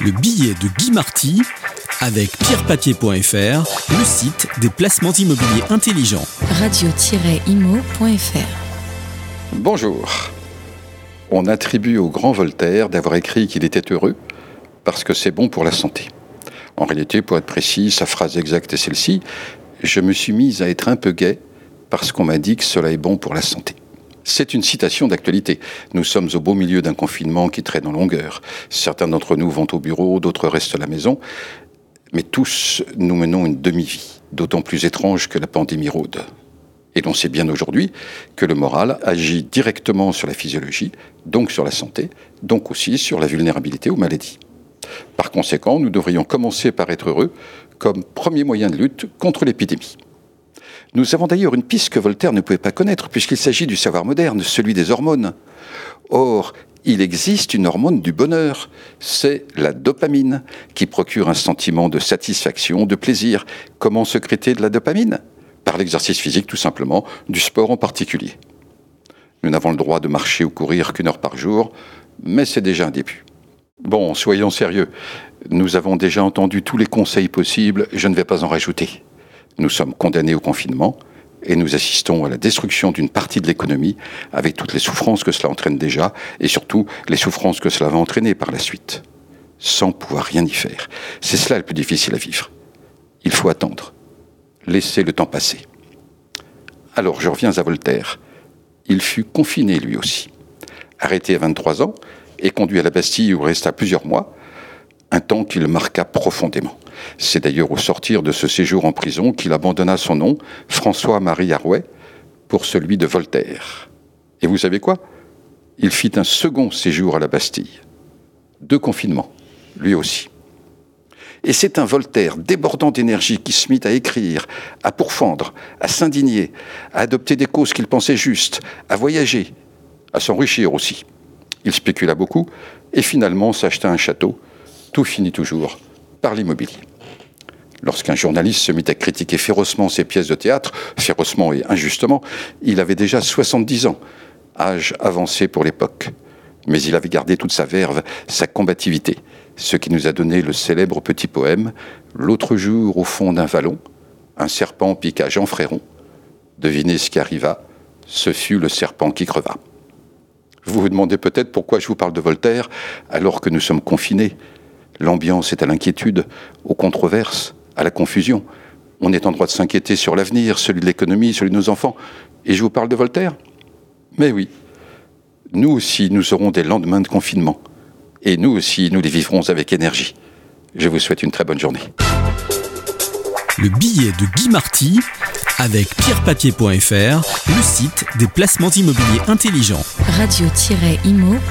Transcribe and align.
Le 0.00 0.10
billet 0.12 0.54
de 0.54 0.68
Guy 0.78 0.90
Marty 0.92 1.42
avec 2.00 2.30
pierrepapier.fr, 2.38 3.94
le 3.98 4.04
site 4.04 4.48
des 4.60 4.70
placements 4.70 5.12
immobiliers 5.12 5.64
intelligents. 5.68 6.26
Radio-imo.fr 6.58 8.38
Bonjour. 9.52 10.30
On 11.30 11.46
attribue 11.46 11.98
au 11.98 12.08
grand 12.08 12.32
Voltaire 12.32 12.88
d'avoir 12.88 13.14
écrit 13.16 13.46
qu'il 13.46 13.64
était 13.64 13.92
heureux 13.92 14.16
parce 14.84 15.04
que 15.04 15.12
c'est 15.12 15.30
bon 15.30 15.48
pour 15.48 15.64
la 15.64 15.72
santé. 15.72 16.08
En 16.76 16.86
réalité, 16.86 17.20
pour 17.20 17.36
être 17.36 17.46
précis, 17.46 17.90
sa 17.90 18.06
phrase 18.06 18.38
exacte 18.38 18.72
est 18.72 18.78
celle-ci. 18.78 19.20
Je 19.82 20.00
me 20.00 20.12
suis 20.12 20.32
mise 20.32 20.62
à 20.62 20.68
être 20.68 20.88
un 20.88 20.96
peu 20.96 21.12
gai 21.12 21.38
parce 21.90 22.10
qu'on 22.12 22.24
m'a 22.24 22.38
dit 22.38 22.56
que 22.56 22.64
cela 22.64 22.90
est 22.90 22.96
bon 22.96 23.18
pour 23.18 23.34
la 23.34 23.42
santé. 23.42 23.74
C'est 24.30 24.54
une 24.54 24.62
citation 24.62 25.08
d'actualité. 25.08 25.58
Nous 25.92 26.04
sommes 26.04 26.28
au 26.34 26.40
beau 26.40 26.54
milieu 26.54 26.82
d'un 26.82 26.94
confinement 26.94 27.48
qui 27.48 27.64
traîne 27.64 27.88
en 27.88 27.92
longueur. 27.92 28.42
Certains 28.70 29.08
d'entre 29.08 29.34
nous 29.34 29.50
vont 29.50 29.66
au 29.72 29.80
bureau, 29.80 30.20
d'autres 30.20 30.46
restent 30.46 30.76
à 30.76 30.78
la 30.78 30.86
maison. 30.86 31.18
Mais 32.12 32.22
tous, 32.22 32.84
nous 32.96 33.16
menons 33.16 33.44
une 33.44 33.60
demi-vie, 33.60 34.20
d'autant 34.30 34.62
plus 34.62 34.84
étrange 34.84 35.28
que 35.28 35.40
la 35.40 35.48
pandémie 35.48 35.88
rôde. 35.88 36.20
Et 36.94 37.02
l'on 37.02 37.12
sait 37.12 37.28
bien 37.28 37.48
aujourd'hui 37.48 37.90
que 38.36 38.46
le 38.46 38.54
moral 38.54 39.00
agit 39.02 39.42
directement 39.42 40.12
sur 40.12 40.28
la 40.28 40.34
physiologie, 40.34 40.92
donc 41.26 41.50
sur 41.50 41.64
la 41.64 41.72
santé, 41.72 42.08
donc 42.44 42.70
aussi 42.70 42.98
sur 42.98 43.18
la 43.18 43.26
vulnérabilité 43.26 43.90
aux 43.90 43.96
maladies. 43.96 44.38
Par 45.16 45.32
conséquent, 45.32 45.80
nous 45.80 45.90
devrions 45.90 46.22
commencer 46.22 46.70
par 46.70 46.88
être 46.90 47.08
heureux 47.08 47.32
comme 47.78 48.04
premier 48.04 48.44
moyen 48.44 48.70
de 48.70 48.76
lutte 48.76 49.06
contre 49.18 49.44
l'épidémie. 49.44 49.96
Nous 50.94 51.14
avons 51.14 51.28
d'ailleurs 51.28 51.54
une 51.54 51.62
piste 51.62 51.90
que 51.90 52.00
Voltaire 52.00 52.32
ne 52.32 52.40
pouvait 52.40 52.58
pas 52.58 52.72
connaître, 52.72 53.08
puisqu'il 53.08 53.36
s'agit 53.36 53.66
du 53.66 53.76
savoir 53.76 54.04
moderne, 54.04 54.42
celui 54.42 54.74
des 54.74 54.90
hormones. 54.90 55.34
Or, 56.10 56.52
il 56.84 57.00
existe 57.00 57.54
une 57.54 57.66
hormone 57.66 58.00
du 58.00 58.12
bonheur, 58.12 58.70
c'est 58.98 59.46
la 59.56 59.72
dopamine, 59.72 60.42
qui 60.74 60.86
procure 60.86 61.28
un 61.28 61.34
sentiment 61.34 61.88
de 61.88 62.00
satisfaction, 62.00 62.86
de 62.86 62.96
plaisir. 62.96 63.46
Comment 63.78 64.04
secréter 64.04 64.54
de 64.54 64.62
la 64.62 64.68
dopamine? 64.68 65.20
Par 65.64 65.78
l'exercice 65.78 66.18
physique 66.18 66.48
tout 66.48 66.56
simplement, 66.56 67.04
du 67.28 67.38
sport 67.38 67.70
en 67.70 67.76
particulier. 67.76 68.32
Nous 69.44 69.50
n'avons 69.50 69.70
le 69.70 69.76
droit 69.76 70.00
de 70.00 70.08
marcher 70.08 70.44
ou 70.44 70.50
courir 70.50 70.92
qu'une 70.92 71.06
heure 71.06 71.18
par 71.18 71.36
jour, 71.36 71.72
mais 72.22 72.44
c'est 72.44 72.60
déjà 72.60 72.88
un 72.88 72.90
début. 72.90 73.24
Bon, 73.80 74.14
soyons 74.14 74.50
sérieux. 74.50 74.88
Nous 75.50 75.76
avons 75.76 75.96
déjà 75.96 76.24
entendu 76.24 76.62
tous 76.62 76.76
les 76.76 76.86
conseils 76.86 77.28
possibles, 77.28 77.86
je 77.92 78.08
ne 78.08 78.14
vais 78.14 78.24
pas 78.24 78.42
en 78.42 78.48
rajouter. 78.48 79.02
Nous 79.58 79.70
sommes 79.70 79.94
condamnés 79.94 80.34
au 80.34 80.40
confinement 80.40 80.98
et 81.42 81.56
nous 81.56 81.74
assistons 81.74 82.24
à 82.24 82.28
la 82.28 82.36
destruction 82.36 82.92
d'une 82.92 83.08
partie 83.08 83.40
de 83.40 83.46
l'économie 83.46 83.96
avec 84.32 84.56
toutes 84.56 84.72
les 84.72 84.78
souffrances 84.78 85.24
que 85.24 85.32
cela 85.32 85.50
entraîne 85.50 85.78
déjà 85.78 86.12
et 86.38 86.48
surtout 86.48 86.86
les 87.08 87.16
souffrances 87.16 87.60
que 87.60 87.70
cela 87.70 87.90
va 87.90 87.96
entraîner 87.96 88.34
par 88.34 88.50
la 88.50 88.58
suite, 88.58 89.02
sans 89.58 89.92
pouvoir 89.92 90.24
rien 90.24 90.44
y 90.44 90.50
faire. 90.50 90.88
C'est 91.20 91.36
cela 91.36 91.58
le 91.58 91.64
plus 91.64 91.74
difficile 91.74 92.14
à 92.14 92.18
vivre. 92.18 92.50
Il 93.24 93.32
faut 93.32 93.48
attendre, 93.48 93.92
laisser 94.66 95.02
le 95.02 95.12
temps 95.12 95.26
passer. 95.26 95.60
Alors 96.94 97.20
je 97.20 97.28
reviens 97.28 97.56
à 97.56 97.62
Voltaire. 97.62 98.18
Il 98.86 99.00
fut 99.00 99.24
confiné 99.24 99.78
lui 99.78 99.96
aussi, 99.96 100.30
arrêté 100.98 101.34
à 101.34 101.38
23 101.38 101.82
ans 101.82 101.94
et 102.38 102.50
conduit 102.50 102.80
à 102.80 102.82
la 102.82 102.90
Bastille 102.90 103.34
où 103.34 103.40
resta 103.40 103.72
plusieurs 103.72 104.06
mois, 104.06 104.34
un 105.10 105.20
temps 105.20 105.44
qui 105.44 105.58
le 105.58 105.68
marqua 105.68 106.04
profondément. 106.04 106.78
C'est 107.18 107.42
d'ailleurs 107.44 107.70
au 107.70 107.76
sortir 107.76 108.22
de 108.22 108.32
ce 108.32 108.46
séjour 108.46 108.84
en 108.84 108.92
prison 108.92 109.32
qu'il 109.32 109.52
abandonna 109.52 109.96
son 109.96 110.16
nom, 110.16 110.38
François-Marie 110.68 111.52
Arouet, 111.52 111.84
pour 112.48 112.64
celui 112.64 112.96
de 112.96 113.06
Voltaire. 113.06 113.90
Et 114.42 114.46
vous 114.46 114.58
savez 114.58 114.80
quoi? 114.80 114.98
Il 115.78 115.90
fit 115.90 116.12
un 116.16 116.24
second 116.24 116.70
séjour 116.70 117.16
à 117.16 117.18
la 117.18 117.28
Bastille. 117.28 117.80
Deux 118.60 118.78
confinements, 118.78 119.32
lui 119.78 119.94
aussi. 119.94 120.28
Et 121.42 121.54
c'est 121.54 121.78
un 121.78 121.86
Voltaire 121.86 122.36
débordant 122.36 122.90
d'énergie 122.90 123.38
qui 123.38 123.52
se 123.52 123.72
mit 123.72 123.80
à 123.84 123.92
écrire, 123.92 124.46
à 124.82 124.92
pourfendre, 124.92 125.54
à 125.80 125.88
s'indigner, 125.88 126.52
à 126.92 127.00
adopter 127.00 127.34
des 127.34 127.46
causes 127.46 127.72
qu'il 127.72 127.86
pensait 127.86 128.16
justes, 128.16 128.60
à 128.90 128.96
voyager, 128.96 129.54
à 130.12 130.20
s'enrichir 130.20 130.74
aussi. 130.74 131.04
Il 131.64 131.72
spécula 131.72 132.14
beaucoup 132.14 132.46
et 132.92 133.02
finalement 133.02 133.52
s'acheta 133.52 133.90
un 133.90 133.96
château. 133.96 134.38
Tout 134.92 135.04
finit 135.04 135.32
toujours 135.32 135.78
par 136.20 136.34
l'immobilier. 136.34 136.80
Lorsqu'un 137.82 138.14
journaliste 138.14 138.60
se 138.60 138.72
mit 138.72 138.84
à 138.88 138.94
critiquer 138.94 139.38
férocement 139.38 139.88
ses 139.88 140.04
pièces 140.04 140.28
de 140.28 140.34
théâtre, 140.34 140.72
férocement 140.98 141.52
et 141.52 141.62
injustement, 141.68 142.20
il 142.62 142.80
avait 142.80 142.94
déjà 142.94 143.20
70 143.20 143.86
ans, 143.86 143.98
âge 144.58 144.94
avancé 145.00 145.48
pour 145.48 145.64
l'époque. 145.64 146.10
Mais 146.66 146.82
il 146.82 146.94
avait 146.94 147.08
gardé 147.08 147.36
toute 147.38 147.52
sa 147.52 147.64
verve, 147.64 148.02
sa 148.28 148.46
combativité, 148.46 149.16
ce 149.56 149.76
qui 149.76 149.90
nous 149.90 150.06
a 150.06 150.12
donné 150.12 150.42
le 150.42 150.52
célèbre 150.52 151.00
petit 151.00 151.26
poème 151.26 151.72
L'autre 152.14 152.56
jour, 152.56 152.98
au 152.98 153.04
fond 153.04 153.32
d'un 153.32 153.46
vallon, 153.46 153.78
un 154.36 154.48
serpent 154.48 154.94
piqua 154.94 155.28
Jean 155.28 155.46
Fréron. 155.46 155.80
Devinez 156.58 156.98
ce 156.98 157.08
qui 157.08 157.18
arriva, 157.18 157.62
ce 158.06 158.32
fut 158.32 158.58
le 158.58 158.68
serpent 158.68 159.10
qui 159.10 159.24
creva. 159.24 159.56
Vous 160.64 160.80
vous 160.80 160.88
demandez 160.88 161.16
peut-être 161.16 161.52
pourquoi 161.52 161.78
je 161.78 161.86
vous 161.86 161.94
parle 161.94 162.12
de 162.12 162.20
Voltaire 162.20 162.68
alors 163.08 163.40
que 163.40 163.48
nous 163.48 163.60
sommes 163.60 163.80
confinés. 163.80 164.36
L'ambiance 165.00 165.52
est 165.52 165.62
à 165.62 165.66
l'inquiétude, 165.66 166.26
aux 166.64 166.74
controverses, 166.74 167.54
à 167.74 167.82
la 167.82 167.90
confusion. 167.90 168.44
On 169.00 169.12
est 169.12 169.26
en 169.26 169.32
droit 169.32 169.46
de 169.46 169.50
s'inquiéter 169.50 169.96
sur 169.96 170.14
l'avenir, 170.14 170.58
celui 170.58 170.80
de 170.80 170.86
l'économie, 170.86 171.32
celui 171.32 171.50
de 171.50 171.56
nos 171.56 171.70
enfants. 171.70 171.96
Et 172.44 172.54
je 172.54 172.62
vous 172.62 172.70
parle 172.70 172.88
de 172.88 172.96
Voltaire 172.96 173.34
Mais 174.18 174.30
oui, 174.30 174.48
nous 175.52 175.70
aussi, 175.70 176.10
nous 176.10 176.34
aurons 176.34 176.50
des 176.50 176.62
lendemains 176.62 177.00
de 177.00 177.08
confinement. 177.08 177.60
Et 178.22 178.36
nous 178.36 178.50
aussi, 178.50 178.90
nous 178.92 179.00
les 179.00 179.08
vivrons 179.08 179.48
avec 179.48 179.72
énergie. 179.72 180.14
Je 180.74 180.88
vous 180.88 180.98
souhaite 180.98 181.22
une 181.22 181.30
très 181.30 181.44
bonne 181.44 181.58
journée. 181.58 181.80
Le 183.58 183.70
billet 183.70 184.12
de 184.12 184.26
Guy 184.36 184.50
Marty 184.50 185.00
avec 185.58 185.94
pierrepapier.fr, 185.96 187.22
le 187.48 187.62
site 187.62 188.04
des 188.18 188.26
placements 188.28 188.70
immobiliers 188.70 189.20
intelligents. 189.28 189.82
Radio-imo.fr 190.16 191.50